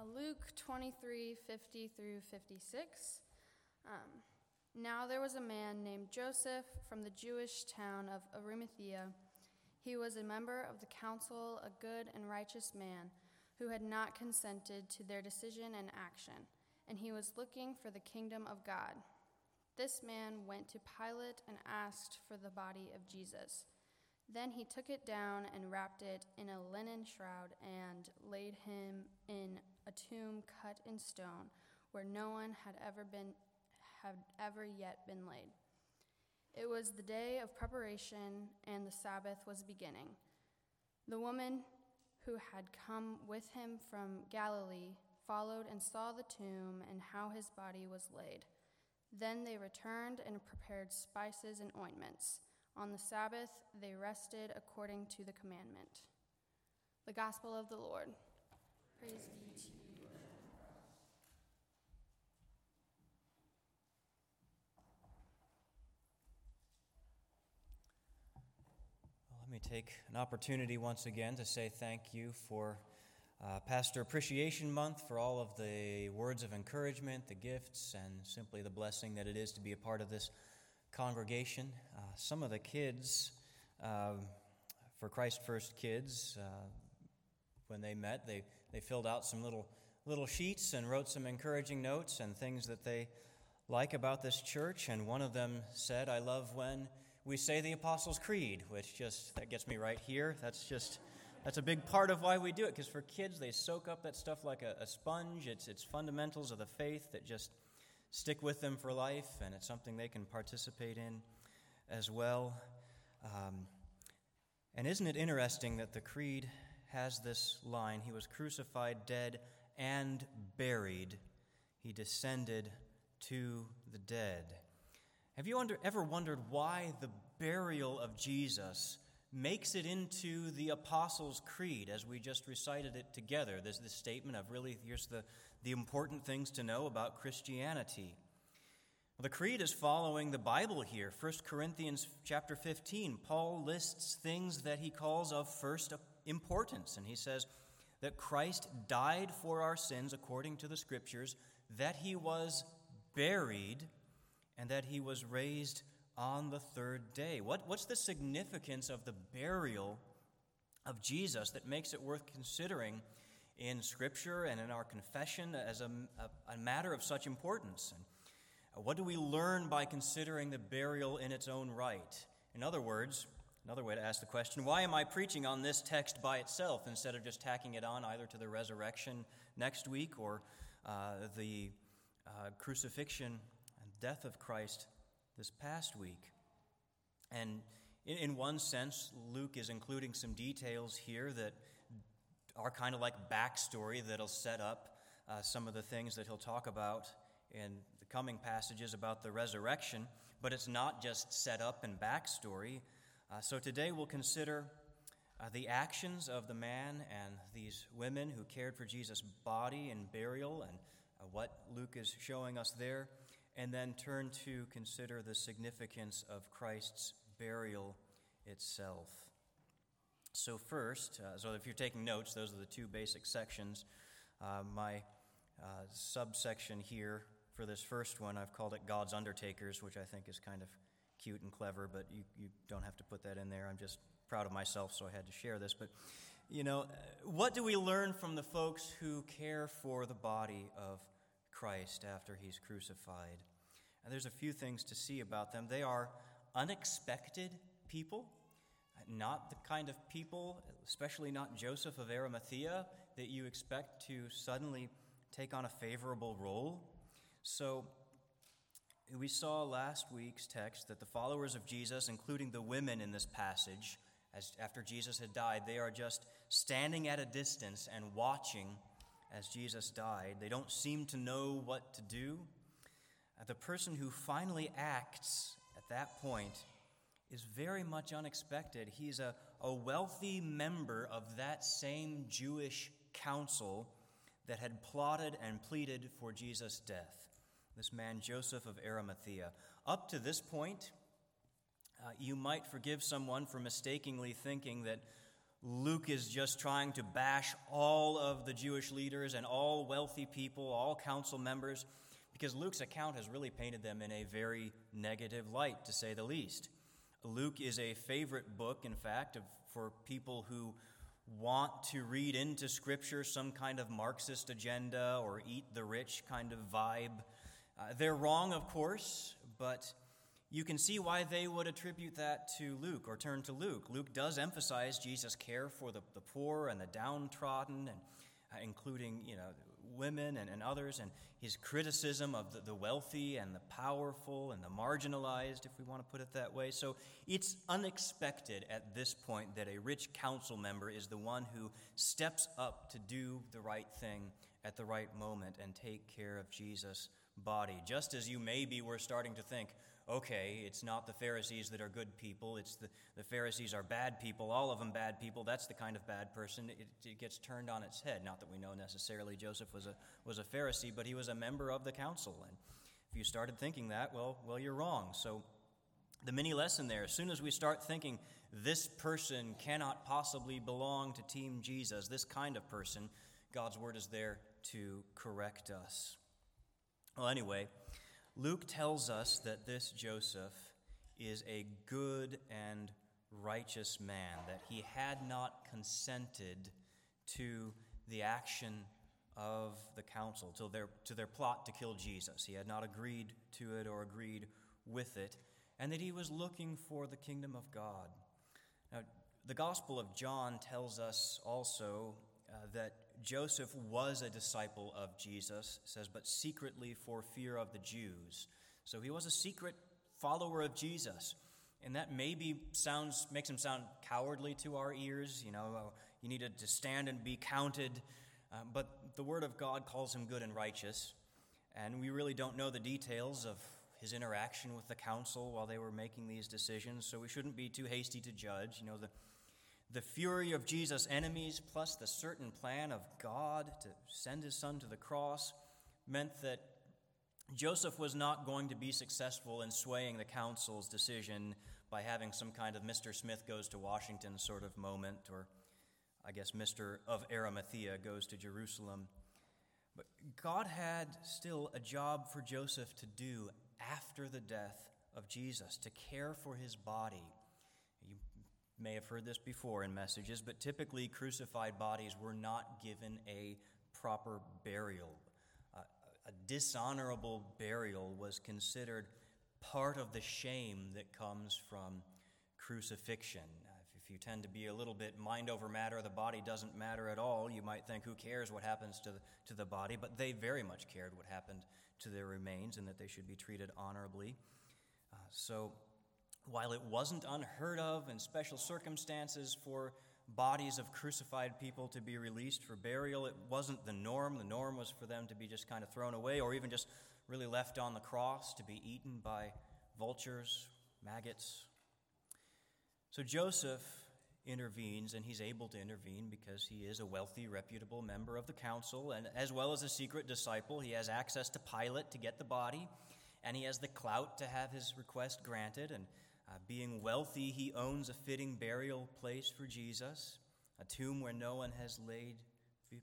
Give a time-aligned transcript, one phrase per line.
[0.00, 3.20] Uh, Luke 23 50 through 56.
[3.86, 4.22] Um,
[4.74, 9.08] now there was a man named Joseph from the Jewish town of Arimathea.
[9.84, 13.10] He was a member of the council, a good and righteous man
[13.58, 16.46] who had not consented to their decision and action,
[16.88, 18.94] and he was looking for the kingdom of God.
[19.76, 23.64] This man went to Pilate and asked for the body of Jesus.
[24.32, 29.04] Then he took it down and wrapped it in a linen shroud and laid him
[29.28, 31.50] in a tomb cut in stone
[31.92, 33.34] where no one had ever been
[34.02, 35.52] had ever yet been laid.
[36.54, 40.16] It was the day of preparation and the Sabbath was beginning.
[41.06, 41.60] The woman
[42.24, 44.96] who had come with him from Galilee
[45.26, 48.44] followed and saw the tomb and how his body was laid.
[49.18, 52.40] Then they returned and prepared spices and ointments.
[52.76, 56.04] On the Sabbath, they rested according to the commandment.
[57.06, 58.08] The Gospel of the Lord.
[58.98, 59.80] Praise be to you.
[69.30, 72.78] Well, let take an opportunity once again to say thank you for
[73.42, 78.62] uh, Pastor Appreciation Month, for all of the words of encouragement, the gifts, and simply
[78.62, 80.30] the blessing that it is to be a part of this
[80.92, 81.70] congregation.
[81.96, 83.32] Uh, some of the kids,
[83.82, 84.12] uh,
[84.98, 86.42] for Christ First Kids, uh,
[87.68, 89.68] when they met, they, they filled out some little,
[90.06, 93.08] little sheets and wrote some encouraging notes and things that they
[93.68, 94.88] like about this church.
[94.88, 96.88] And one of them said, I love when
[97.24, 100.36] we say the Apostles' Creed, which just, that gets me right here.
[100.40, 100.98] That's just.
[101.42, 104.02] That's a big part of why we do it, because for kids, they soak up
[104.02, 105.46] that stuff like a, a sponge.
[105.46, 107.50] It's, it's fundamentals of the faith that just
[108.10, 111.22] stick with them for life, and it's something they can participate in
[111.88, 112.60] as well.
[113.24, 113.66] Um,
[114.74, 116.46] and isn't it interesting that the Creed
[116.92, 119.40] has this line He was crucified, dead,
[119.78, 120.22] and
[120.58, 121.16] buried.
[121.82, 122.70] He descended
[123.28, 124.44] to the dead.
[125.40, 128.98] Have you under, ever wondered why the burial of Jesus
[129.32, 133.58] makes it into the Apostles' Creed as we just recited it together.
[133.64, 135.24] There's this statement of really, here's the,
[135.62, 138.18] the important things to know about Christianity.
[139.16, 141.10] Well, the Creed is following the Bible here.
[141.18, 145.94] 1 Corinthians chapter 15, Paul lists things that he calls of first
[146.26, 147.46] importance, and he says
[148.02, 151.34] that Christ died for our sins according to the Scriptures,
[151.78, 152.62] that he was
[153.16, 153.88] buried,
[154.60, 155.82] and that he was raised
[156.18, 157.40] on the third day.
[157.40, 159.98] What, what's the significance of the burial
[160.84, 163.00] of Jesus that makes it worth considering
[163.58, 167.94] in Scripture and in our confession as a, a, a matter of such importance?
[167.94, 168.04] And
[168.76, 172.26] uh, what do we learn by considering the burial in its own right?
[172.54, 173.26] In other words,
[173.64, 176.82] another way to ask the question why am I preaching on this text by itself
[176.86, 179.24] instead of just tacking it on either to the resurrection
[179.56, 180.42] next week or
[180.84, 181.70] uh, the
[182.26, 183.38] uh, crucifixion
[184.00, 184.86] death of Christ
[185.36, 186.32] this past week.
[187.32, 187.60] And
[188.06, 191.52] in, in one sense, Luke is including some details here that
[192.56, 194.88] are kind of like backstory that'll set up
[195.28, 197.08] uh, some of the things that he'll talk about
[197.52, 200.06] in the coming passages about the resurrection,
[200.42, 202.80] but it's not just set up and backstory.
[203.32, 204.64] Uh, so today we'll consider
[205.40, 210.10] uh, the actions of the man and these women who cared for Jesus' body and
[210.12, 210.78] burial and
[211.20, 213.08] uh, what Luke is showing us there
[213.60, 217.94] and then turn to consider the significance of Christ's burial
[218.46, 219.08] itself.
[220.32, 223.84] So, first, uh, so if you're taking notes, those are the two basic sections.
[224.40, 225.02] Uh, my
[225.60, 230.24] uh, subsection here for this first one, I've called it God's Undertakers, which I think
[230.28, 230.68] is kind of
[231.22, 233.66] cute and clever, but you, you don't have to put that in there.
[233.68, 233.98] I'm just
[234.30, 235.74] proud of myself, so I had to share this.
[235.74, 235.88] But,
[236.48, 236.86] you know,
[237.24, 241.00] what do we learn from the folks who care for the body of
[241.60, 243.36] Christ after he's crucified.
[244.04, 245.66] And there's a few things to see about them.
[245.68, 246.08] They are
[246.54, 247.50] unexpected
[247.88, 248.26] people,
[249.08, 254.88] not the kind of people, especially not Joseph of Arimathea, that you expect to suddenly
[255.36, 256.82] take on a favorable role.
[257.42, 257.84] So,
[259.18, 263.26] we saw last week's text that the followers of Jesus, including the women in this
[263.26, 263.98] passage,
[264.34, 268.68] as after Jesus had died, they are just standing at a distance and watching
[269.36, 270.36] as Jesus died.
[270.40, 272.38] They don't seem to know what to do.
[273.46, 276.64] The person who finally acts at that point
[277.30, 278.88] is very much unexpected.
[278.92, 283.88] He's a, a wealthy member of that same Jewish council
[284.48, 287.28] that had plotted and pleaded for Jesus' death.
[287.76, 289.52] This man, Joseph of Arimathea.
[289.86, 290.90] Up to this point,
[292.04, 295.00] uh, you might forgive someone for mistakenly thinking that
[295.62, 300.72] Luke is just trying to bash all of the Jewish leaders and all wealthy people,
[300.72, 301.84] all council members,
[302.40, 306.22] because Luke's account has really painted them in a very negative light, to say the
[306.22, 306.70] least.
[307.22, 309.42] Luke is a favorite book, in fact, of,
[309.74, 310.72] for people who
[311.38, 316.54] want to read into Scripture some kind of Marxist agenda or eat the rich kind
[316.54, 317.12] of vibe.
[317.78, 319.92] Uh, they're wrong, of course, but
[320.50, 323.84] you can see why they would attribute that to Luke or turn to Luke.
[323.90, 328.00] Luke does emphasize Jesus' care for the, the poor and the downtrodden, and
[328.50, 329.50] uh, including you know
[330.00, 331.10] women and, and others, and
[331.40, 336.00] his criticism of the, the wealthy and the powerful and the marginalized, if we want
[336.02, 336.70] to put it that way.
[336.70, 336.96] So
[337.28, 342.48] it's unexpected at this point that a rich council member is the one who steps
[342.58, 344.32] up to do the right thing
[344.64, 347.08] at the right moment and take care of Jesus'
[347.44, 347.80] body.
[347.86, 349.70] Just as you maybe were starting to think,
[350.10, 354.20] okay, it's not the Pharisees that are good people, it's the, the Pharisees are bad
[354.20, 356.70] people, all of them bad people, that's the kind of bad person.
[356.70, 358.22] It, it gets turned on its head.
[358.24, 361.34] Not that we know necessarily Joseph was a, was a Pharisee, but he was a
[361.34, 362.44] member of the council.
[362.48, 362.56] And
[363.10, 365.10] if you started thinking that, well, well, you're wrong.
[365.12, 365.42] So
[366.24, 368.18] the mini lesson there, as soon as we start thinking
[368.52, 373.08] this person cannot possibly belong to Team Jesus, this kind of person,
[373.52, 374.38] God's word is there
[374.72, 376.16] to correct us.
[377.16, 377.68] Well, anyway,
[378.42, 380.54] Luke tells us that this Joseph
[381.18, 382.90] is a good and
[383.30, 386.70] righteous man, that he had not consented
[387.36, 387.74] to
[388.08, 388.72] the action
[389.36, 392.46] of the council, to their, to their plot to kill Jesus.
[392.46, 394.46] He had not agreed to it or agreed
[394.86, 395.36] with it,
[395.78, 398.08] and that he was looking for the kingdom of God.
[398.90, 399.00] Now,
[399.46, 402.14] the Gospel of John tells us also
[402.48, 407.78] uh, that Joseph was a disciple of Jesus, says, but secretly for fear of the
[407.78, 408.48] Jews.
[408.84, 409.74] So he was a secret
[410.20, 411.34] follower of Jesus.
[411.82, 415.42] And that maybe sounds makes him sound cowardly to our ears.
[415.44, 415.80] You know, uh,
[416.20, 417.92] you needed to stand and be counted.
[418.52, 421.14] Uh, but the Word of God calls him good and righteous.
[421.74, 423.56] And we really don't know the details of
[424.00, 427.68] his interaction with the council while they were making these decisions, so we shouldn't be
[427.68, 428.78] too hasty to judge.
[428.80, 429.08] You know, the,
[429.92, 434.78] the fury of Jesus' enemies, plus the certain plan of God to send his son
[434.80, 435.52] to the cross,
[436.06, 436.60] meant that
[437.54, 441.56] Joseph was not going to be successful in swaying the council's decision
[441.90, 443.12] by having some kind of Mr.
[443.14, 445.48] Smith goes to Washington sort of moment, or
[446.24, 446.98] I guess Mr.
[447.08, 449.08] of Arimathea goes to Jerusalem.
[449.96, 450.06] But
[450.40, 453.50] God had still a job for Joseph to do
[453.80, 454.84] after the death
[455.16, 457.24] of Jesus, to care for his body
[458.82, 463.56] may have heard this before in messages, but typically crucified bodies were not given a
[464.00, 465.18] proper burial.
[465.74, 465.80] Uh,
[466.26, 469.06] a dishonorable burial was considered
[469.60, 472.02] part of the shame that comes from
[472.58, 473.42] crucifixion.
[474.02, 477.08] If you tend to be a little bit mind over matter, the body doesn't matter
[477.08, 479.96] at all, you might think, who cares what happens to the, to the body?
[480.00, 481.60] But they very much cared what happened
[482.00, 484.36] to their remains and that they should be treated honorably.
[485.12, 485.72] Uh, so,
[486.46, 489.92] while it wasn't unheard of in special circumstances for
[490.28, 494.38] bodies of crucified people to be released for burial, it wasn't the norm.
[494.38, 496.86] The norm was for them to be just kind of thrown away or even just
[497.28, 499.52] really left on the cross to be eaten by
[499.98, 500.66] vultures,
[501.04, 501.64] maggots.
[503.10, 503.82] So Joseph
[504.46, 508.52] intervenes, and he's able to intervene because he is a wealthy, reputable member of the
[508.52, 512.38] council, and as well as a secret disciple, he has access to Pilate to get
[512.38, 512.88] the body,
[513.44, 515.90] and he has the clout to have his request granted.
[515.90, 516.06] And
[516.50, 520.38] uh, being wealthy, he owns a fitting burial place for Jesus,
[520.80, 522.36] a tomb where no one has laid,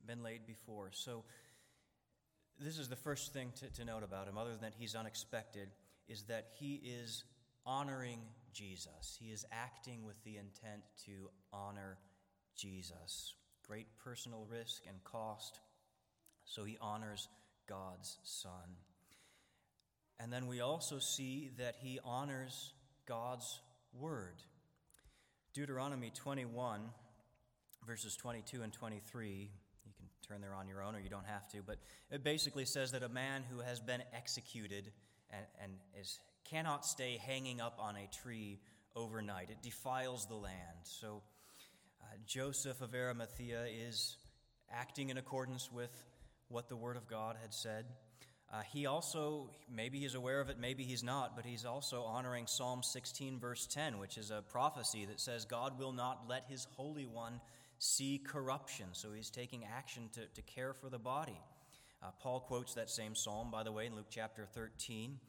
[0.06, 0.90] been laid before.
[0.92, 1.24] So,
[2.60, 5.70] this is the first thing to, to note about him, other than that he's unexpected,
[6.08, 7.24] is that he is
[7.66, 8.20] honoring
[8.52, 9.18] Jesus.
[9.20, 11.98] He is acting with the intent to honor
[12.56, 13.36] Jesus.
[13.68, 15.60] Great personal risk and cost.
[16.46, 17.28] So he honors
[17.68, 18.78] God's Son.
[20.20, 22.74] And then we also see that he honors
[23.08, 23.62] God's
[23.98, 24.44] Word.
[25.54, 26.82] Deuteronomy 21,
[27.86, 29.50] verses 22 and 23.
[29.86, 31.78] You can turn there on your own or you don't have to, but
[32.12, 34.92] it basically says that a man who has been executed
[35.32, 38.60] and, and is, cannot stay hanging up on a tree
[38.96, 39.50] overnight.
[39.50, 40.84] It defiles the land.
[40.84, 41.24] So
[42.02, 44.18] uh, Joseph of Arimathea is
[44.72, 45.92] acting in accordance with
[46.50, 47.86] what the Word of God had said.
[48.52, 52.48] Uh, he also, maybe he's aware of it, maybe he's not, but he's also honoring
[52.48, 56.66] Psalm 16, verse 10, which is a prophecy that says, God will not let his
[56.78, 57.42] Holy One
[57.78, 58.88] see corruption.
[58.94, 61.40] So he's taking action to, to care for the body.
[62.02, 65.20] Uh, Paul quotes that same psalm, by the way, in Luke chapter 13.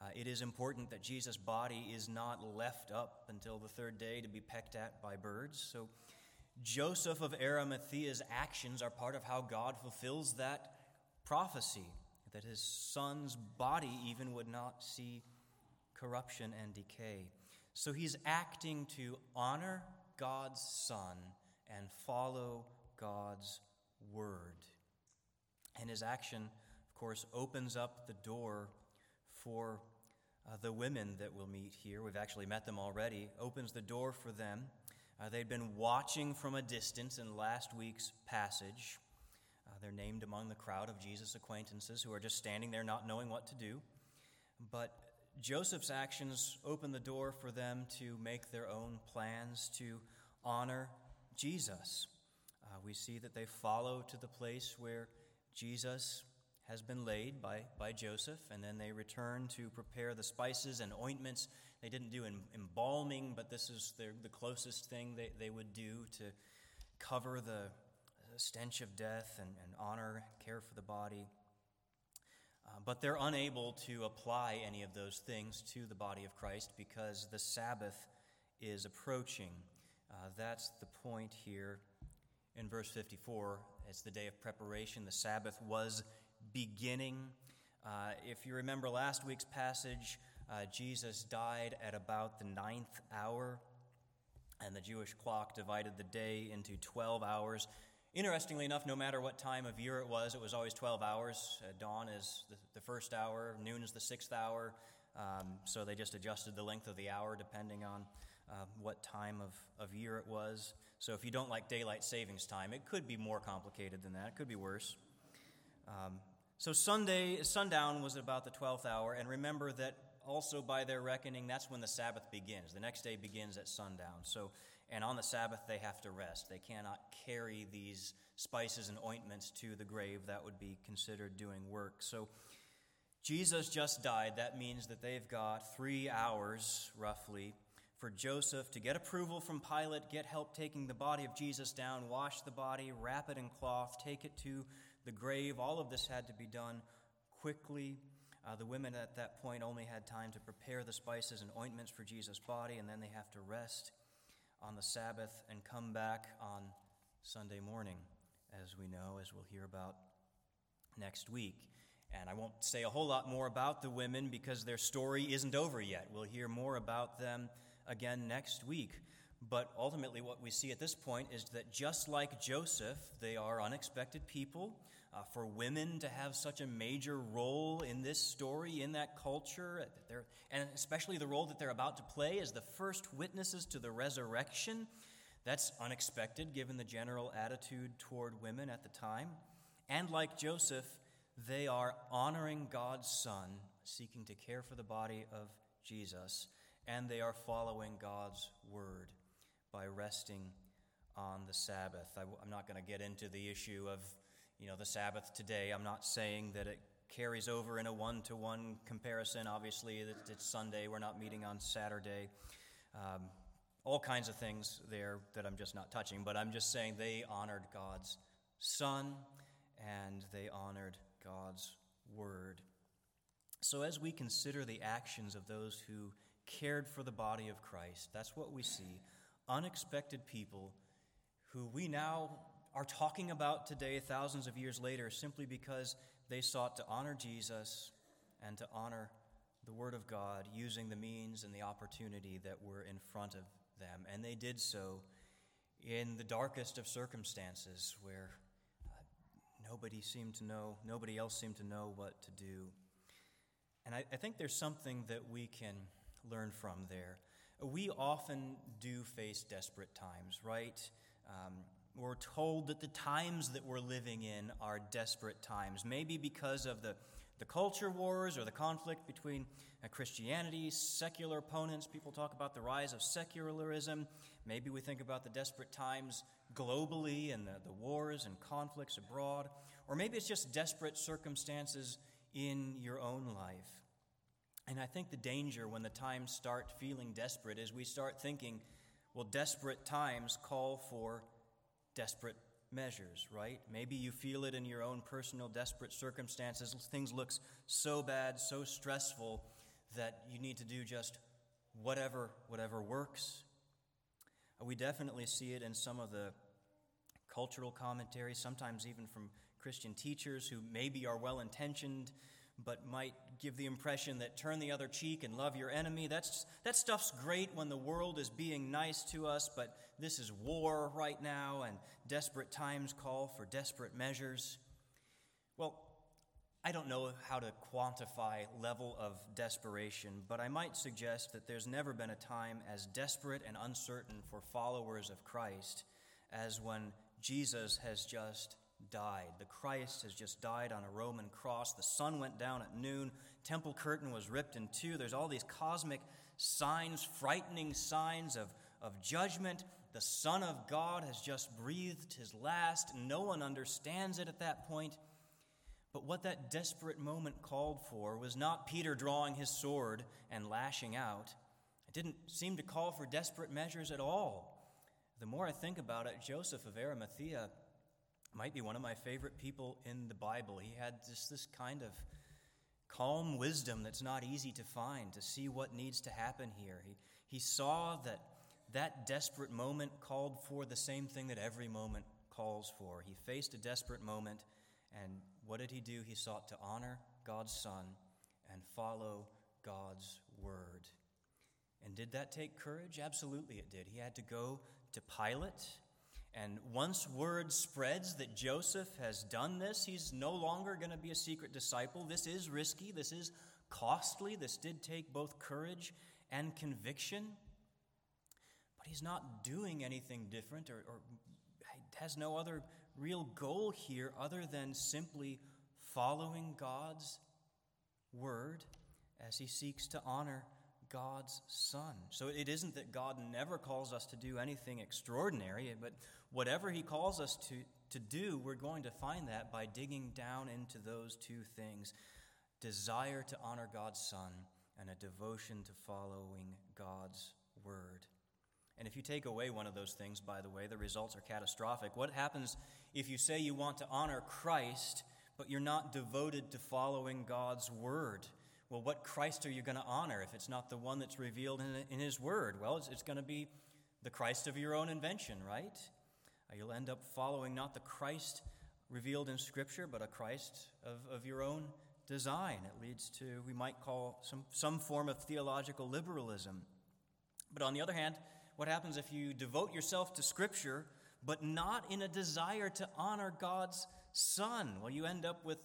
[0.00, 4.20] Uh, it is important that Jesus' body is not left up until the third day
[4.20, 5.60] to be pecked at by birds.
[5.72, 5.88] So
[6.62, 10.72] Joseph of Arimathea's actions are part of how God fulfills that
[11.24, 11.86] prophecy
[12.32, 15.22] that his son's body even would not see
[15.94, 17.28] corruption and decay.
[17.74, 19.82] So he's acting to honor
[20.16, 21.16] God's Son
[21.76, 22.66] and follow
[22.98, 23.60] God's
[24.12, 24.54] word.
[25.80, 28.68] And his action, of course, opens up the door
[29.42, 29.80] for
[30.46, 32.02] uh, the women that we'll meet here.
[32.02, 34.64] We've actually met them already, opens the door for them.
[35.20, 38.98] Uh, they'd been watching from a distance in last week's passage.
[39.80, 43.28] They're named among the crowd of Jesus' acquaintances who are just standing there not knowing
[43.28, 43.80] what to do.
[44.70, 44.92] But
[45.40, 49.98] Joseph's actions open the door for them to make their own plans to
[50.44, 50.88] honor
[51.36, 52.06] Jesus.
[52.64, 55.08] Uh, we see that they follow to the place where
[55.54, 56.22] Jesus
[56.68, 60.92] has been laid by, by Joseph, and then they return to prepare the spices and
[61.02, 61.48] ointments.
[61.82, 66.06] They didn't do embalming, but this is the, the closest thing they, they would do
[66.18, 66.24] to
[67.00, 67.70] cover the
[68.40, 71.28] stench of death and, and honor, care for the body.
[72.66, 76.72] Uh, but they're unable to apply any of those things to the body of Christ
[76.76, 78.06] because the Sabbath
[78.60, 79.50] is approaching.
[80.10, 81.78] Uh, that's the point here
[82.56, 83.60] in verse 54.
[83.88, 85.04] It's the day of preparation.
[85.04, 86.02] The Sabbath was
[86.52, 87.16] beginning.
[87.84, 90.18] Uh, if you remember last week's passage,
[90.50, 93.58] uh, Jesus died at about the ninth hour,
[94.64, 97.68] and the Jewish clock divided the day into 12 hours.
[98.12, 101.60] Interestingly enough, no matter what time of year it was, it was always 12 hours.
[101.62, 104.74] Uh, dawn is the, the, first hour, noon is the sixth hour.
[105.16, 108.04] Um, so they just adjusted the length of the hour depending on
[108.50, 110.74] uh, what time of, of year it was.
[110.98, 114.26] So if you don't like daylight savings time, it could be more complicated than that.
[114.28, 114.96] It could be worse.
[115.86, 116.14] Um,
[116.58, 121.46] so Sunday, sundown was about the 12th hour, and remember that also by their reckoning,
[121.46, 122.74] that's when the Sabbath begins.
[122.74, 124.24] The next day begins at sundown.
[124.24, 124.50] So
[124.90, 126.48] and on the Sabbath they have to rest.
[126.50, 130.20] They cannot carry these spices and ointments to the grave.
[130.26, 131.94] That would be considered doing work.
[131.98, 132.28] So
[133.22, 134.34] Jesus just died.
[134.36, 137.54] That means that they've got three hours, roughly,
[137.98, 142.08] for Joseph to get approval from Pilate, get help taking the body of Jesus down,
[142.08, 144.64] wash the body, wrap it in cloth, take it to
[145.04, 145.58] the grave.
[145.58, 146.80] All of this had to be done
[147.42, 147.98] quickly.
[148.46, 151.92] Uh, the women at that point only had time to prepare the spices and ointments
[151.92, 153.92] for Jesus' body, and then they have to rest
[154.62, 156.62] on the Sabbath and come back on
[157.22, 157.96] Sunday morning,
[158.62, 159.96] as we know, as we'll hear about
[160.98, 161.56] next week.
[162.12, 165.54] And I won't say a whole lot more about the women because their story isn't
[165.54, 166.08] over yet.
[166.12, 167.48] We'll hear more about them
[167.86, 168.90] again next week.
[169.48, 173.62] But ultimately, what we see at this point is that just like Joseph, they are
[173.62, 174.76] unexpected people
[175.12, 179.86] uh, for women to have such a major role in this story, in that culture,
[180.50, 183.90] and especially the role that they're about to play as the first witnesses to the
[183.90, 184.86] resurrection.
[185.44, 189.28] That's unexpected given the general attitude toward women at the time.
[189.88, 190.86] And like Joseph,
[191.48, 193.48] they are honoring God's Son,
[193.84, 195.48] seeking to care for the body of
[195.82, 196.46] Jesus,
[196.86, 199.08] and they are following God's word
[199.72, 200.52] by resting
[201.16, 202.08] on the Sabbath.
[202.16, 204.00] I, am not going to get into the issue of
[204.60, 205.72] you know, the Sabbath today.
[205.74, 209.46] I'm not saying that it carries over in a one to one comparison.
[209.46, 212.28] Obviously, it's Sunday, we're not meeting on Saturday.
[212.94, 213.22] Um,
[213.84, 217.24] all kinds of things there that I'm just not touching, but I'm just saying they
[217.28, 218.18] honored God's
[218.58, 219.14] Son
[219.78, 221.76] and they honored God's
[222.14, 222.60] Word.
[223.62, 226.12] So, as we consider the actions of those who
[226.46, 229.00] cared for the body of Christ, that's what we see
[229.48, 230.72] unexpected people
[231.52, 232.30] who we now
[232.74, 235.96] are talking about today, thousands of years later, simply because
[236.28, 237.90] they sought to honor Jesus
[238.46, 239.10] and to honor
[239.66, 243.42] the Word of God using the means and the opportunity that were in front of
[243.78, 244.06] them.
[244.12, 245.00] And they did so
[245.82, 248.30] in the darkest of circumstances where
[248.86, 248.90] uh,
[249.68, 252.68] nobody seemed to know, nobody else seemed to know what to do.
[253.86, 255.74] And I, I think there's something that we can
[256.30, 257.18] learn from there.
[257.62, 260.80] We often do face desperate times, right?
[261.28, 261.52] Um,
[261.96, 266.82] we're told that the times that we're living in are desperate times, maybe because of
[266.82, 266.94] the,
[267.38, 269.46] the culture wars or the conflict between
[269.82, 271.86] uh, Christianity, secular opponents.
[271.86, 274.06] People talk about the rise of secularism.
[274.46, 276.22] Maybe we think about the desperate times
[276.54, 279.48] globally and the, the wars and conflicts abroad.
[279.88, 281.98] Or maybe it's just desperate circumstances
[282.34, 283.80] in your own life.
[284.68, 288.60] And I think the danger when the times start feeling desperate is we start thinking,
[289.14, 291.24] well, desperate times call for
[291.94, 292.36] desperate
[292.72, 293.60] measures, right?
[293.72, 296.74] Maybe you feel it in your own personal desperate circumstances.
[296.90, 297.30] Things look
[297.66, 299.42] so bad, so stressful
[299.96, 301.18] that you need to do just
[301.82, 303.42] whatever whatever works.
[304.62, 306.32] We definitely see it in some of the
[307.34, 309.30] cultural commentary, sometimes even from
[309.60, 312.10] Christian teachers who maybe are well intentioned
[312.64, 316.06] but might give the impression that turn the other cheek and love your enemy.
[316.06, 320.30] That's, that stuff's great when the world is being nice to us, but this is
[320.32, 321.76] war right now, and
[322.06, 324.58] desperate times call for desperate measures.
[325.56, 325.80] Well,
[326.62, 331.66] I don't know how to quantify level of desperation, but I might suggest that there's
[331.66, 335.84] never been a time as desperate and uncertain for followers of Christ
[336.32, 338.56] as when Jesus has just
[338.90, 339.32] died.
[339.38, 341.72] The Christ has just died on a Roman cross.
[341.72, 343.10] The sun went down at noon.
[343.44, 344.96] Temple curtain was ripped in two.
[344.96, 346.00] There's all these cosmic
[346.36, 349.64] signs, frightening signs of, of judgment.
[349.92, 352.94] The Son of God has just breathed his last.
[352.96, 354.96] No one understands it at that point.
[355.92, 360.94] But what that desperate moment called for was not Peter drawing his sword and lashing
[360.94, 361.34] out.
[361.88, 364.56] It didn't seem to call for desperate measures at all.
[365.18, 367.50] The more I think about it, Joseph of Arimathea
[368.34, 370.58] might be one of my favorite people in the Bible.
[370.58, 371.88] He had just this kind of
[372.88, 376.82] calm wisdom that's not easy to find, to see what needs to happen here.
[376.84, 376.96] He,
[377.28, 378.20] he saw that
[378.72, 383.02] that desperate moment called for the same thing that every moment calls for.
[383.04, 384.40] He faced a desperate moment,
[385.02, 385.12] and
[385.46, 386.02] what did he do?
[386.06, 387.84] He sought to honor God's Son
[388.52, 389.26] and follow
[389.64, 390.88] God's word.
[391.84, 393.00] And did that take courage?
[393.02, 393.86] Absolutely, it did.
[393.88, 394.60] He had to go
[394.92, 395.66] to Pilate
[396.34, 401.10] and once word spreads that Joseph has done this, he's no longer going to be
[401.10, 402.04] a secret disciple.
[402.04, 403.32] This is risky, this is
[403.68, 405.92] costly, this did take both courage
[406.30, 407.24] and conviction.
[408.78, 411.00] But he's not doing anything different or, or
[411.96, 412.62] has no other
[412.96, 415.38] real goal here other than simply
[415.94, 417.18] following God's
[418.12, 418.64] word
[419.26, 420.44] as he seeks to honor
[420.90, 421.94] God's Son.
[422.10, 425.92] So it isn't that God never calls us to do anything extraordinary, but
[426.32, 427.54] whatever He calls us to,
[427.90, 431.92] to do, we're going to find that by digging down into those two things
[432.60, 434.30] desire to honor God's Son
[434.78, 438.06] and a devotion to following God's Word.
[438.78, 441.20] And if you take away one of those things, by the way, the results are
[441.20, 441.96] catastrophic.
[441.96, 442.56] What happens
[442.94, 445.02] if you say you want to honor Christ,
[445.36, 448.26] but you're not devoted to following God's Word?
[448.70, 451.60] Well, what Christ are you going to honor if it's not the one that's revealed
[451.90, 452.56] in, His Word?
[452.60, 453.48] Well, it's, it's going to be
[454.02, 455.76] the Christ of your own invention, right?
[456.50, 458.42] Uh, you'll end up following not the Christ
[458.90, 461.64] revealed in Scripture, but a Christ of, of your own
[462.08, 462.58] design.
[462.64, 466.62] It leads to, we might call, some, some form of theological liberalism.
[467.52, 468.16] But on the other hand,
[468.56, 470.86] what happens if you devote yourself to Scripture,
[471.24, 474.72] but not in a desire to honor God's Son?
[474.80, 475.58] Well, you end up with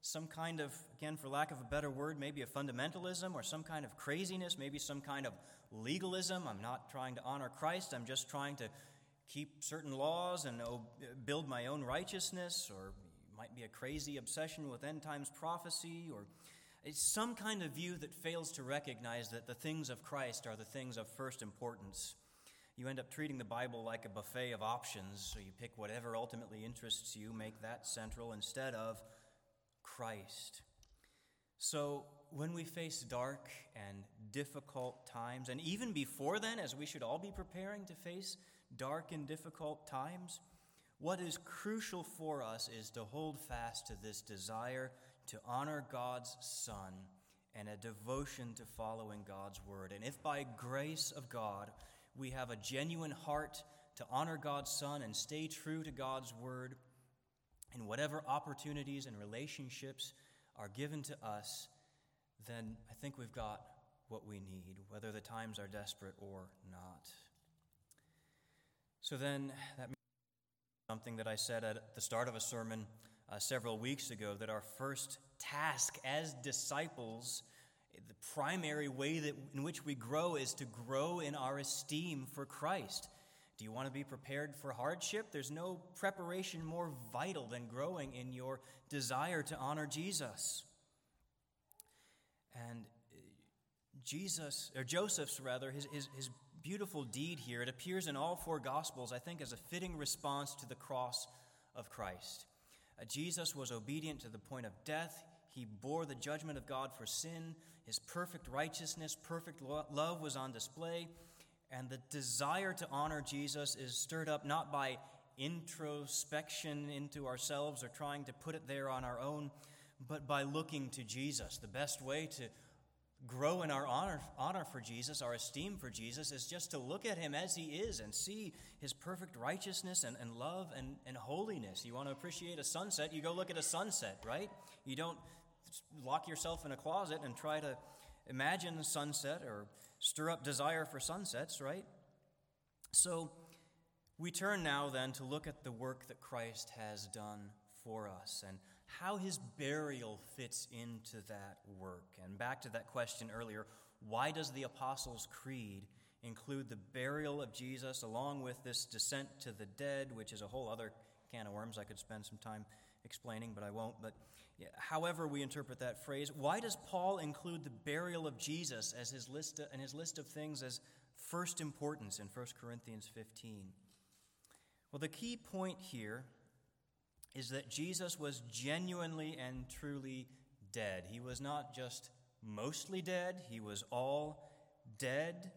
[0.00, 3.62] some kind of, again, for lack of a better word, maybe a fundamentalism or some
[3.62, 5.32] kind of craziness, maybe some kind of
[5.70, 6.48] legalism.
[6.48, 8.68] I'm not trying to honor Christ, I'm just trying to
[9.32, 10.60] keep certain laws and
[11.24, 16.08] build my own righteousness, or it might be a crazy obsession with end times prophecy,
[16.12, 16.26] or
[16.84, 20.56] it's some kind of view that fails to recognize that the things of Christ are
[20.56, 22.14] the things of first importance.
[22.76, 26.16] You end up treating the Bible like a buffet of options, so you pick whatever
[26.16, 29.00] ultimately interests you, make that central instead of
[29.82, 30.62] Christ.
[31.58, 37.02] So, when we face dark and difficult times, and even before then, as we should
[37.02, 38.38] all be preparing to face
[38.76, 40.40] dark and difficult times,
[40.98, 44.92] what is crucial for us is to hold fast to this desire
[45.28, 46.92] to honor God's Son
[47.54, 49.92] and a devotion to following God's Word.
[49.94, 51.70] And if by grace of God
[52.16, 53.62] we have a genuine heart
[53.96, 56.76] to honor God's Son and stay true to God's Word,
[57.74, 60.14] and whatever opportunities and relationships
[60.56, 61.68] are given to us,
[62.46, 63.62] then I think we've got
[64.08, 67.08] what we need, whether the times are desperate or not.
[69.02, 69.88] So then, that
[70.88, 72.86] something that I said at the start of a sermon
[73.28, 77.42] uh, several weeks ago that our first task as disciples,
[78.06, 82.46] the primary way that, in which we grow, is to grow in our esteem for
[82.46, 83.08] Christ.
[83.58, 85.32] Do you want to be prepared for hardship?
[85.32, 90.62] There's no preparation more vital than growing in your desire to honor Jesus.
[92.54, 93.16] And uh,
[94.04, 96.30] Jesus, or Joseph's rather, his, his, his
[96.62, 100.54] beautiful deed here, it appears in all four Gospels, I think, as a fitting response
[100.56, 101.26] to the cross
[101.74, 102.46] of Christ.
[103.00, 105.24] Uh, Jesus was obedient to the point of death.
[105.50, 107.54] He bore the judgment of God for sin.
[107.84, 111.08] His perfect righteousness, perfect lo- love was on display.
[111.70, 114.98] And the desire to honor Jesus is stirred up not by
[115.38, 119.50] introspection into ourselves or trying to put it there on our own,
[120.06, 121.58] but by looking to Jesus.
[121.58, 122.44] The best way to
[123.26, 127.06] grow in our honor, honor for Jesus, our esteem for Jesus, is just to look
[127.06, 131.16] at him as he is and see his perfect righteousness and, and love and, and
[131.16, 131.84] holiness.
[131.84, 134.50] You want to appreciate a sunset, you go look at a sunset, right?
[134.84, 135.18] You don't
[136.04, 137.76] lock yourself in a closet and try to
[138.28, 139.66] imagine sunset or
[139.98, 141.84] stir up desire for sunsets, right?
[142.92, 143.30] So
[144.18, 147.50] we turn now then to look at the work that Christ has done
[147.84, 148.58] for us and
[149.00, 152.08] how his burial fits into that work.
[152.24, 153.66] And back to that question earlier
[154.08, 155.82] why does the Apostles' Creed
[156.22, 160.46] include the burial of Jesus along with this descent to the dead, which is a
[160.46, 160.92] whole other
[161.32, 162.64] can of worms I could spend some time
[163.04, 163.94] explaining, but I won't.
[164.02, 164.12] But
[164.58, 169.10] yeah, however we interpret that phrase, why does Paul include the burial of Jesus as
[169.10, 170.80] his list of, and his list of things as
[171.30, 173.64] first importance in 1 Corinthians 15?
[174.90, 176.24] Well, the key point here
[177.34, 180.26] is that Jesus was genuinely and truly
[180.72, 181.04] dead.
[181.08, 182.10] He was not just
[182.44, 184.50] mostly dead, he was all
[184.98, 185.50] dead.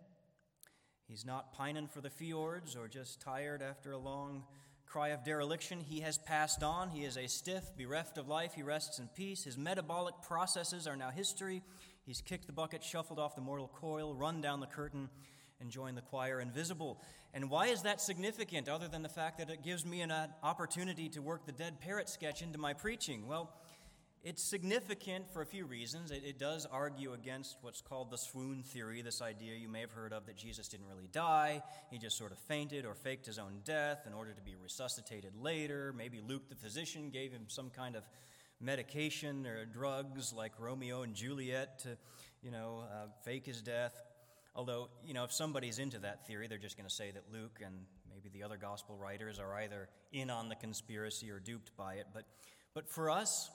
[1.07, 4.43] He's not pining for the fjords or just tired after a long
[4.87, 5.79] cry of dereliction.
[5.81, 6.89] He has passed on.
[6.89, 8.53] He is a stiff, bereft of life.
[8.55, 9.43] He rests in peace.
[9.43, 11.61] His metabolic processes are now history.
[12.05, 15.09] He's kicked the bucket, shuffled off the mortal coil, run down the curtain,
[15.59, 17.01] and join the choir invisible.
[17.33, 20.27] And why is that significant, other than the fact that it gives me an uh,
[20.43, 23.27] opportunity to work the dead parrot sketch into my preaching?
[23.27, 23.51] Well,
[24.25, 26.09] it's significant for a few reasons.
[26.09, 29.91] It, it, does argue against what's called the swoon theory, this idea you may have
[29.91, 31.61] heard of that Jesus didn't really die.
[31.91, 35.33] He just sort of fainted or faked his own death in order to be resuscitated
[35.39, 35.93] later.
[35.95, 38.03] Maybe Luke the physician gave him some kind of
[38.59, 41.95] medication or drugs like Romeo and Juliet to,
[42.41, 43.93] you know, uh, fake his death.
[44.55, 47.59] Although, you know, if somebody's into that theory, they're just going to say that Luke
[47.63, 47.75] and
[48.09, 52.07] maybe the other gospel writers are either in on the conspiracy or duped by it.
[52.13, 52.23] But,
[52.73, 53.49] but for us,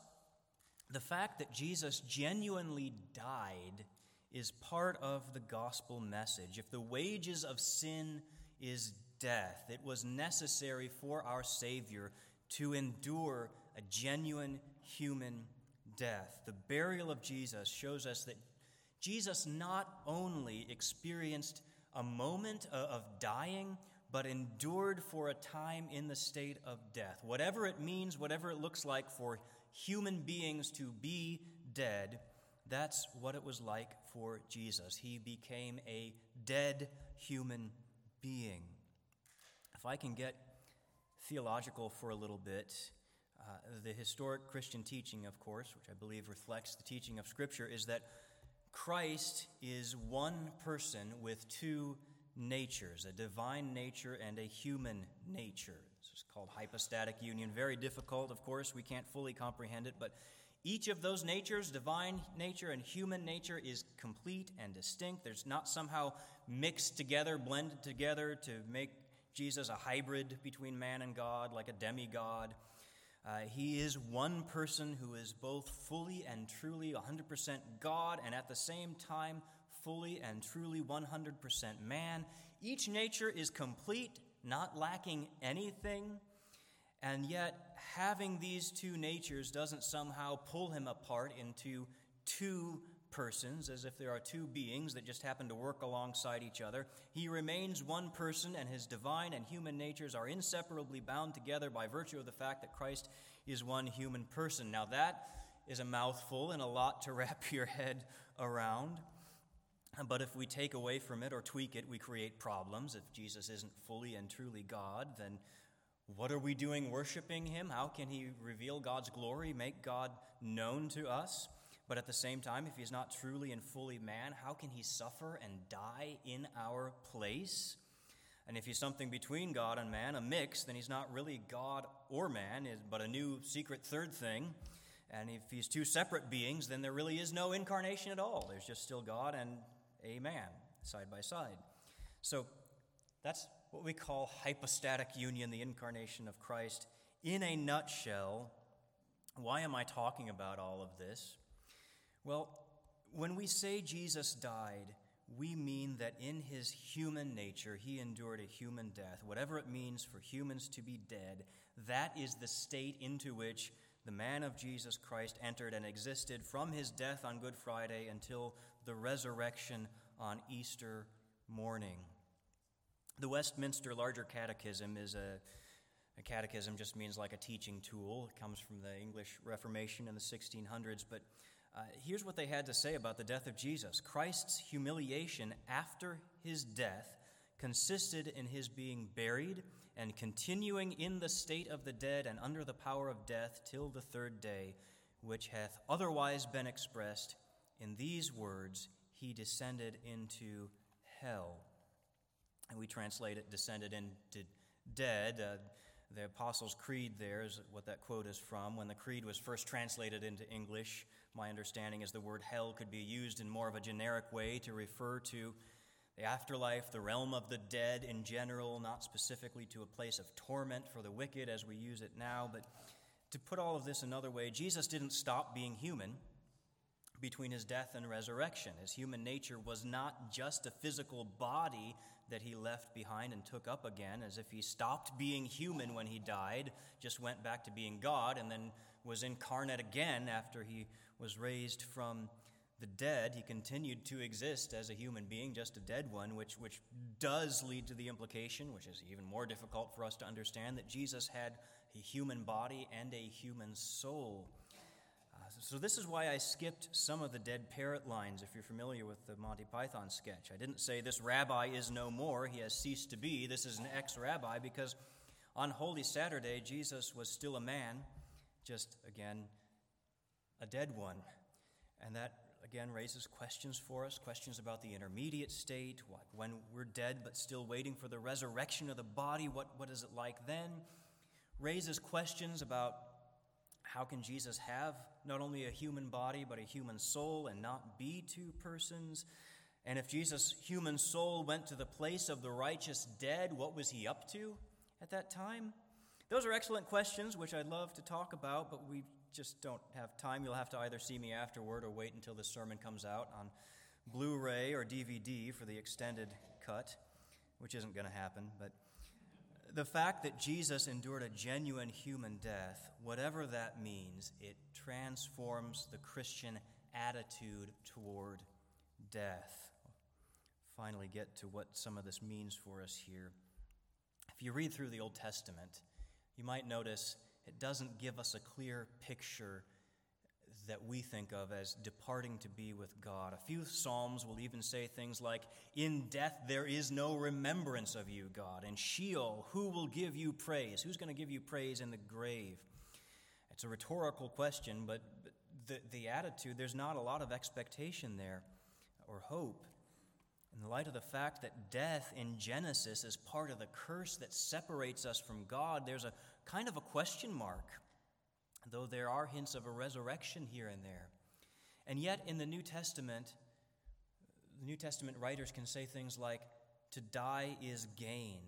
[0.93, 3.85] the fact that Jesus genuinely died
[4.33, 6.59] is part of the gospel message.
[6.59, 8.23] If the wages of sin
[8.61, 12.13] is death, it was necessary for our Savior
[12.51, 15.45] to endure a genuine human
[15.97, 16.41] death.
[16.47, 18.37] The burial of Jesus shows us that
[19.01, 21.63] Jesus not only experienced
[21.95, 23.77] a moment of dying,
[24.13, 27.19] but endured for a time in the state of death.
[27.23, 29.39] Whatever it means, whatever it looks like for
[29.73, 31.41] human beings to be
[31.73, 32.19] dead,
[32.69, 34.97] that's what it was like for Jesus.
[34.97, 36.13] He became a
[36.45, 37.71] dead human
[38.23, 38.63] being.
[39.77, 40.35] If I can get
[41.29, 42.73] theological for a little bit,
[43.41, 43.53] uh,
[43.85, 47.87] the historic Christian teaching, of course, which I believe reflects the teaching of Scripture, is
[47.87, 48.03] that
[48.73, 51.97] Christ is one person with two
[52.37, 55.81] natures, a divine nature and a human nature.
[56.01, 57.51] This is called hypostatic union.
[57.55, 60.15] Very difficult, of course, we can't fully comprehend it, but
[60.63, 65.25] each of those natures, divine nature and human nature, is complete and distinct.
[65.25, 66.13] There's not somehow
[66.47, 68.91] mixed together, blended together to make
[69.35, 72.55] Jesus a hybrid between man and God, like a demigod.
[73.27, 78.49] Uh, he is one person who is both fully and truly 100% God and at
[78.49, 79.43] the same time
[79.85, 81.05] fully and truly 100%
[81.87, 82.25] man.
[82.63, 86.19] Each nature is complete, not lacking anything,
[87.03, 91.87] and yet having these two natures doesn't somehow pull him apart into
[92.25, 96.61] two persons, as if there are two beings that just happen to work alongside each
[96.61, 96.87] other.
[97.13, 101.87] He remains one person, and his divine and human natures are inseparably bound together by
[101.87, 103.09] virtue of the fact that Christ
[103.47, 104.71] is one human person.
[104.71, 105.23] Now, that
[105.67, 108.05] is a mouthful and a lot to wrap your head
[108.39, 108.99] around.
[110.09, 112.95] But if we take away from it or tweak it, we create problems.
[112.95, 115.39] If Jesus isn't fully and truly God, then
[116.17, 117.69] what are we doing worshiping him?
[117.69, 121.49] How can he reveal God's glory, make God known to us?
[121.91, 124.85] But at the same time, if he's not truly and fully man, how can he
[124.85, 127.79] suffer and die in our place?
[128.47, 131.87] And if he's something between God and man, a mix, then he's not really God
[132.09, 134.55] or man, but a new secret third thing.
[135.11, 138.47] And if he's two separate beings, then there really is no incarnation at all.
[138.49, 139.51] There's just still God and
[140.05, 140.47] a man
[140.83, 141.59] side by side.
[142.23, 142.47] So
[143.25, 146.87] that's what we call hypostatic union, the incarnation of Christ.
[147.25, 148.53] In a nutshell,
[149.35, 151.37] why am I talking about all of this?
[152.25, 152.49] Well,
[153.13, 154.95] when we say Jesus died,
[155.39, 159.23] we mean that in his human nature, he endured a human death.
[159.25, 161.45] Whatever it means for humans to be dead,
[161.87, 163.73] that is the state into which
[164.05, 168.55] the man of Jesus Christ entered and existed from his death on Good Friday until
[168.87, 169.87] the resurrection
[170.19, 171.07] on Easter
[171.49, 171.99] morning.
[173.19, 175.39] The Westminster Larger Catechism is a,
[176.19, 178.31] a catechism, just means like a teaching tool.
[178.35, 181.21] It comes from the English Reformation in the 1600s, but
[181.75, 186.19] uh, here's what they had to say about the death of Jesus Christ's humiliation after
[186.43, 187.17] his death
[187.59, 189.63] consisted in his being buried
[189.97, 193.89] and continuing in the state of the dead and under the power of death till
[193.91, 194.75] the third day,
[195.21, 197.37] which hath otherwise been expressed
[197.81, 200.69] in these words He descended into
[201.21, 201.59] hell.
[202.71, 204.47] And we translate it descended into
[204.95, 205.41] dead.
[205.41, 205.57] Uh,
[206.15, 208.77] the Apostles' Creed there is what that quote is from.
[208.77, 212.91] When the Creed was first translated into English, my understanding is the word hell could
[212.91, 215.55] be used in more of a generic way to refer to
[216.17, 220.27] the afterlife, the realm of the dead in general, not specifically to a place of
[220.35, 222.51] torment for the wicked as we use it now.
[222.53, 222.63] But
[223.31, 226.15] to put all of this another way, Jesus didn't stop being human
[227.21, 228.73] between his death and resurrection.
[228.81, 231.97] His human nature was not just a physical body
[232.31, 236.07] that he left behind and took up again, as if he stopped being human when
[236.07, 238.73] he died, just went back to being God, and then
[239.05, 240.87] was incarnate again after he
[241.19, 242.29] was raised from
[242.81, 243.33] the dead.
[243.35, 246.81] He continued to exist as a human being, just a dead one, which, which
[247.19, 250.89] does lead to the implication, which is even more difficult for us to understand, that
[250.89, 251.53] Jesus had
[251.95, 254.49] a human body and a human soul.
[255.63, 259.05] So, this is why I skipped some of the dead parrot lines, if you're familiar
[259.05, 260.51] with the Monty Python sketch.
[260.55, 263.47] I didn't say, This rabbi is no more, he has ceased to be.
[263.47, 264.97] This is an ex rabbi, because
[265.55, 267.99] on Holy Saturday, Jesus was still a man,
[268.67, 269.45] just again,
[270.63, 271.17] a dead one.
[272.07, 272.33] And that
[272.65, 277.37] again raises questions for us questions about the intermediate state, what, when we're dead but
[277.37, 280.71] still waiting for the resurrection of the body, what, what is it like then?
[281.61, 282.95] Raises questions about
[283.95, 284.95] how can Jesus have
[285.27, 289.25] not only a human body, but a human soul and not be two persons?
[289.85, 293.91] And if Jesus' human soul went to the place of the righteous dead, what was
[293.91, 294.55] he up to
[295.03, 295.73] at that time?
[296.29, 300.17] Those are excellent questions, which I'd love to talk about, but we just don't have
[300.17, 300.45] time.
[300.45, 303.51] You'll have to either see me afterward or wait until this sermon comes out on
[304.07, 306.29] Blu ray or DVD for the extended
[306.65, 306.95] cut,
[307.59, 308.45] which isn't going to happen.
[308.59, 308.71] But
[309.75, 315.99] the fact that Jesus endured a genuine human death, whatever that means, it transforms the
[315.99, 316.59] Christian
[316.95, 318.41] attitude toward
[319.11, 319.71] death.
[320.77, 323.33] Finally, get to what some of this means for us here.
[324.35, 325.81] If you read through the Old Testament,
[326.37, 329.65] you might notice it doesn't give us a clear picture
[330.71, 333.35] that we think of as departing to be with God.
[333.35, 335.43] A few Psalms will even say things like,
[335.75, 338.65] In death there is no remembrance of you, God.
[338.67, 340.81] And Sheol, who will give you praise?
[340.81, 342.57] Who's going to give you praise in the grave?
[343.51, 345.03] It's a rhetorical question, but
[345.67, 348.43] the, the attitude, there's not a lot of expectation there
[349.09, 349.65] or hope.
[350.55, 354.17] In the light of the fact that death in Genesis is part of the curse
[354.19, 356.13] that separates us from God, there's a
[356.45, 357.67] kind of a question mark
[358.71, 361.09] though there are hints of a resurrection here and there.
[361.87, 363.35] And yet, in the New Testament,
[364.61, 366.41] the New Testament writers can say things like,
[366.93, 368.39] To die is gain.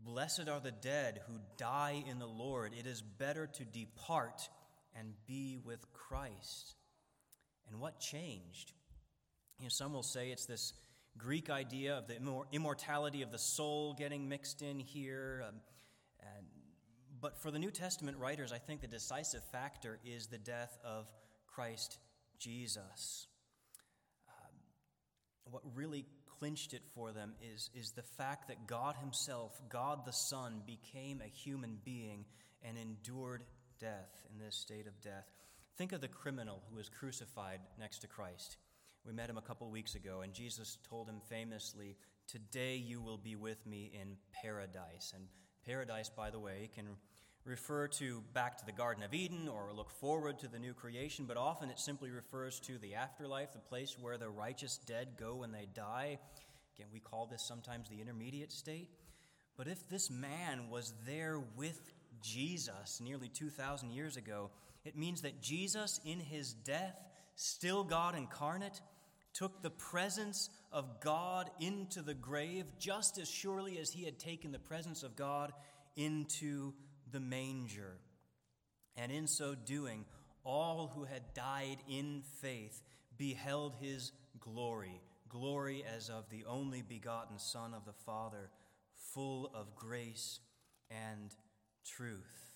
[0.00, 2.72] Blessed are the dead who die in the Lord.
[2.78, 4.48] It is better to depart
[4.96, 6.74] and be with Christ.
[7.68, 8.72] And what changed?
[9.58, 10.72] You know, some will say it's this
[11.18, 12.16] Greek idea of the
[12.52, 15.44] immortality of the soul getting mixed in here.
[15.46, 15.54] Um,
[16.20, 16.46] and
[17.20, 21.06] but for the New Testament writers, I think the decisive factor is the death of
[21.46, 21.98] Christ
[22.38, 23.26] Jesus.
[24.28, 24.54] Um,
[25.50, 26.04] what really
[26.38, 31.20] clinched it for them is, is the fact that God Himself, God the Son, became
[31.20, 32.24] a human being
[32.62, 33.44] and endured
[33.80, 35.26] death in this state of death.
[35.76, 38.56] Think of the criminal who was crucified next to Christ.
[39.06, 43.16] We met him a couple weeks ago, and Jesus told him famously, Today you will
[43.16, 45.12] be with me in paradise.
[45.14, 45.24] And
[45.64, 46.88] paradise, by the way, can
[47.48, 51.24] refer to back to the Garden of Eden or look forward to the new creation,
[51.26, 55.36] but often it simply refers to the afterlife, the place where the righteous dead go
[55.36, 56.18] when they die.
[56.76, 58.90] Again, we call this sometimes the intermediate state.
[59.56, 61.80] But if this man was there with
[62.20, 64.50] Jesus nearly 2,000 years ago,
[64.84, 66.96] it means that Jesus, in his death,
[67.34, 68.80] still God incarnate,
[69.32, 74.52] took the presence of God into the grave just as surely as he had taken
[74.52, 75.52] the presence of God
[75.96, 76.74] into
[77.12, 77.98] the manger.
[78.96, 80.04] And in so doing,
[80.44, 82.82] all who had died in faith
[83.16, 88.50] beheld his glory, glory as of the only begotten Son of the Father,
[89.12, 90.40] full of grace
[90.90, 91.34] and
[91.84, 92.46] truth.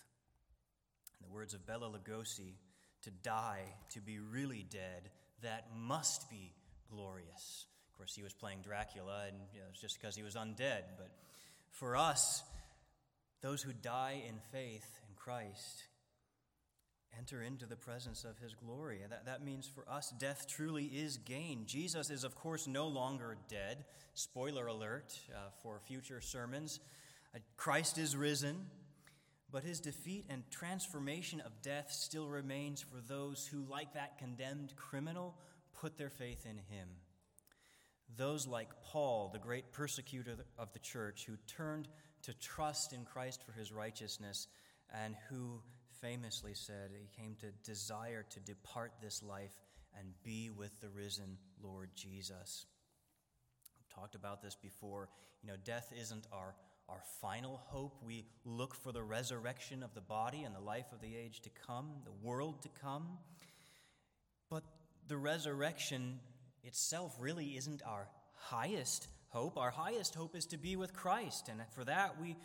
[1.21, 2.55] In the words of Bela Lugosi,
[3.03, 5.11] to die, to be really dead,
[5.43, 6.53] that must be
[6.91, 7.67] glorious.
[7.91, 10.83] Of course, he was playing Dracula, and you know, it's just because he was undead.
[10.97, 11.11] But
[11.71, 12.43] for us,
[13.43, 15.85] those who die in faith in Christ,
[17.19, 19.01] enter into the presence of his glory.
[19.09, 21.65] That, that means for us, death truly is gain.
[21.67, 23.85] Jesus is, of course, no longer dead.
[24.15, 26.81] Spoiler alert uh, for future sermons.
[27.35, 28.67] Uh, Christ is risen,
[29.51, 34.75] but his defeat and transformation of death still remains for those who, like that condemned
[34.77, 35.35] criminal,
[35.79, 36.89] put their faith in him.
[38.17, 41.89] Those like Paul, the great persecutor of the church, who turned
[42.23, 44.49] to trust in Christ for his righteousness
[45.05, 45.61] and who
[46.01, 49.55] famously said he came to desire to depart this life
[49.99, 52.67] and be with the risen Lord Jesus.
[53.79, 55.09] I've talked about this before.
[55.43, 56.55] You know, death isn't our,
[56.89, 57.99] our final hope.
[58.05, 61.51] We look for the resurrection of the body and the life of the age to
[61.67, 63.07] come, the world to come.
[64.51, 64.65] But
[65.09, 66.21] the resurrection
[66.65, 69.57] itself really isn't our highest hope.
[69.57, 72.37] Our highest hope is to be with Christ, and for that we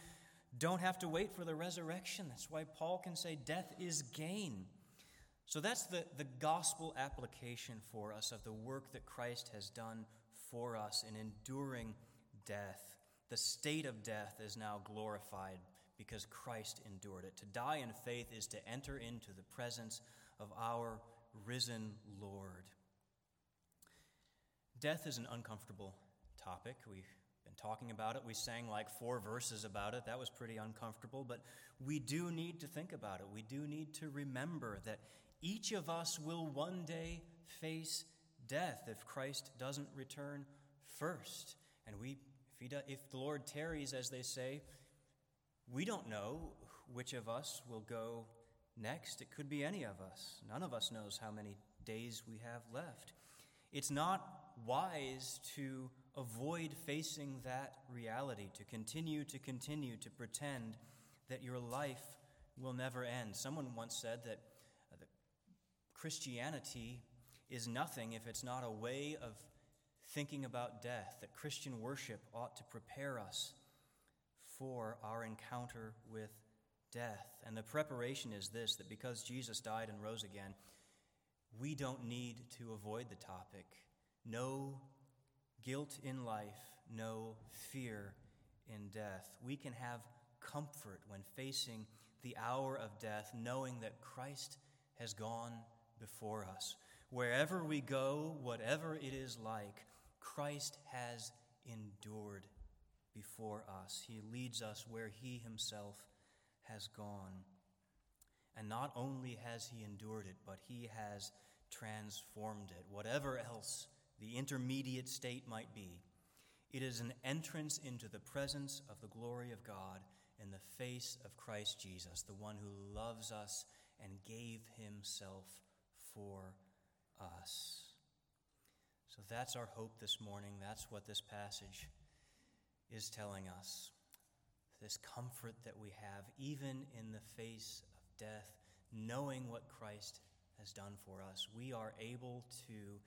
[0.58, 2.26] don't have to wait for the resurrection.
[2.30, 4.66] That's why Paul can say death is gain.
[5.46, 10.06] So that's the, the gospel application for us of the work that Christ has done
[10.50, 11.94] for us in enduring
[12.46, 12.96] death.
[13.30, 15.60] The state of death is now glorified
[15.98, 17.36] because Christ endured it.
[17.38, 20.02] To die in faith is to enter into the presence
[20.40, 21.00] of our
[21.46, 22.66] risen Lord.
[24.80, 25.96] Death is an uncomfortable
[26.48, 26.78] topic.
[26.90, 27.04] We've
[27.44, 28.22] been talking about it.
[28.26, 30.06] We sang like four verses about it.
[30.06, 31.42] That was pretty uncomfortable, but
[31.86, 33.26] we do need to think about it.
[33.34, 35.00] We do need to remember that
[35.42, 37.22] each of us will one day
[37.60, 38.06] face
[38.48, 40.46] death if Christ doesn't return
[40.98, 41.58] first.
[41.86, 44.62] And we, if, he do, if the Lord tarries, as they say,
[45.70, 46.52] we don't know
[46.94, 48.24] which of us will go
[48.82, 49.22] next.
[49.22, 50.40] It could be any of us.
[50.48, 53.12] None of us knows how many days we have left.
[53.74, 54.26] It's not
[54.66, 60.76] wise to avoid facing that reality, to continue to continue to pretend
[61.30, 62.02] that your life
[62.58, 63.36] will never end.
[63.36, 64.40] Someone once said that,
[64.92, 65.10] uh, that
[65.94, 67.02] Christianity
[67.50, 69.34] is nothing if it's not a way of
[70.10, 73.54] thinking about death, that Christian worship ought to prepare us
[74.58, 76.32] for our encounter with
[76.92, 77.28] death.
[77.46, 80.54] And the preparation is this that because Jesus died and rose again,
[81.60, 83.66] we don't need to avoid the topic.
[84.26, 84.80] No
[85.68, 87.36] guilt in life, no
[87.72, 88.14] fear
[88.74, 89.30] in death.
[89.46, 90.00] We can have
[90.40, 91.86] comfort when facing
[92.24, 94.58] the hour of death, knowing that Christ
[94.98, 95.52] has gone
[96.00, 96.76] before us.
[97.10, 99.86] Wherever we go, whatever it is like,
[100.22, 101.32] Christ has
[101.66, 102.48] endured
[103.14, 104.02] before us.
[104.08, 105.98] He leads us where He Himself
[106.64, 107.44] has gone.
[108.56, 111.32] And not only has He endured it, but He has
[111.72, 112.86] transformed it.
[112.90, 113.88] Whatever else
[114.20, 116.02] the intermediate state might be.
[116.72, 120.02] It is an entrance into the presence of the glory of God
[120.42, 123.66] in the face of Christ Jesus, the one who loves us
[124.04, 125.46] and gave himself
[126.14, 126.54] for
[127.20, 127.82] us.
[129.10, 130.54] So that's our hope this morning.
[130.62, 131.90] That's what this passage
[132.96, 133.92] is telling us.
[134.82, 138.52] This comfort that we have, even in the face of death,
[138.94, 140.20] knowing what Christ
[140.60, 143.00] has done for us, we are able to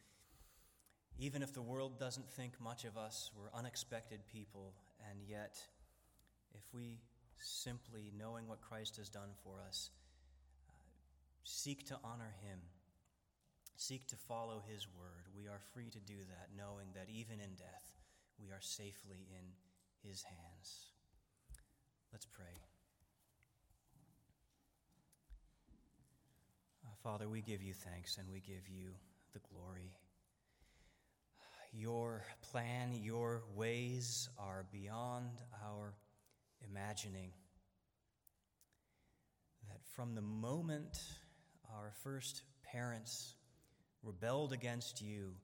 [1.20, 4.72] even if the world doesn't think much of us, we're unexpected people,
[5.10, 5.60] and yet,
[6.54, 6.98] if we
[7.38, 9.90] simply, knowing what Christ has done for us,
[10.66, 10.72] uh,
[11.44, 12.58] seek to honor Him,
[13.76, 17.54] seek to follow His word, we are free to do that, knowing that even in
[17.54, 17.92] death,
[18.42, 20.86] we are safely in His hands.
[22.12, 22.56] Let's pray.
[26.82, 28.88] Uh, Father, we give you thanks and we give you
[29.34, 29.92] the glory.
[31.72, 35.94] Your plan, your ways are beyond our
[36.68, 37.30] imagining.
[39.68, 41.00] That from the moment
[41.72, 43.34] our first parents
[44.02, 45.34] rebelled against you,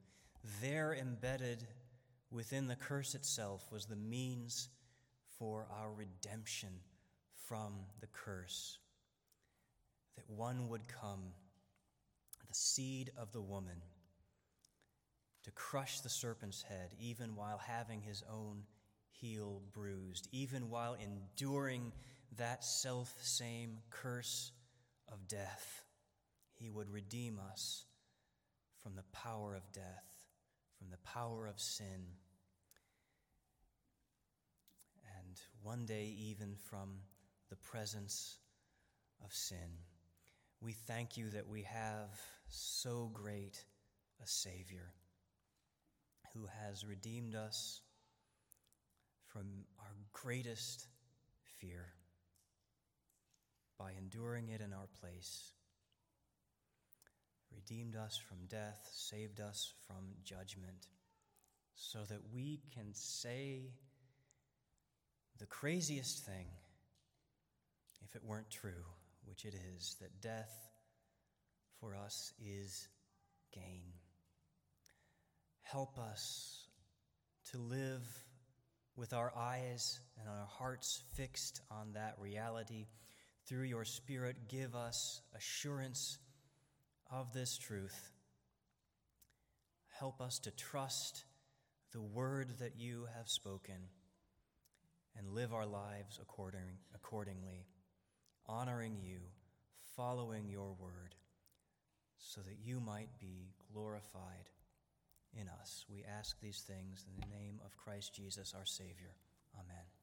[0.60, 1.64] there embedded
[2.30, 4.68] within the curse itself was the means
[5.38, 6.70] for our redemption
[7.46, 8.78] from the curse.
[10.16, 11.22] That one would come,
[12.48, 13.76] the seed of the woman
[15.46, 18.64] to crush the serpent's head, even while having his own
[19.12, 21.92] heel bruised, even while enduring
[22.36, 24.50] that self same curse
[25.10, 25.84] of death.
[26.54, 27.84] He would redeem us
[28.82, 30.04] from the power of death,
[30.78, 32.06] from the power of sin,
[35.16, 36.98] and one day even from
[37.50, 38.38] the presence
[39.24, 39.78] of sin.
[40.60, 43.64] We thank you that we have so great
[44.20, 44.90] a Savior
[46.34, 47.80] who has redeemed us
[49.26, 50.86] from our greatest
[51.60, 51.86] fear
[53.78, 55.52] by enduring it in our place.
[57.54, 60.88] redeemed us from death, saved us from judgment,
[61.74, 63.70] so that we can say
[65.38, 66.46] the craziest thing,
[68.04, 68.84] if it weren't true,
[69.24, 70.68] which it is, that death
[71.80, 72.88] for us is
[73.52, 73.82] gain.
[75.72, 76.68] Help us
[77.50, 78.06] to live
[78.94, 82.86] with our eyes and our hearts fixed on that reality.
[83.48, 86.18] Through your Spirit, give us assurance
[87.10, 88.12] of this truth.
[89.98, 91.24] Help us to trust
[91.92, 93.88] the word that you have spoken
[95.18, 97.66] and live our lives according, accordingly,
[98.46, 99.18] honoring you,
[99.96, 101.16] following your word,
[102.18, 104.48] so that you might be glorified
[105.40, 105.84] in us.
[105.90, 109.14] We ask these things in the name of Christ Jesus, our Savior.
[109.54, 109.95] Amen.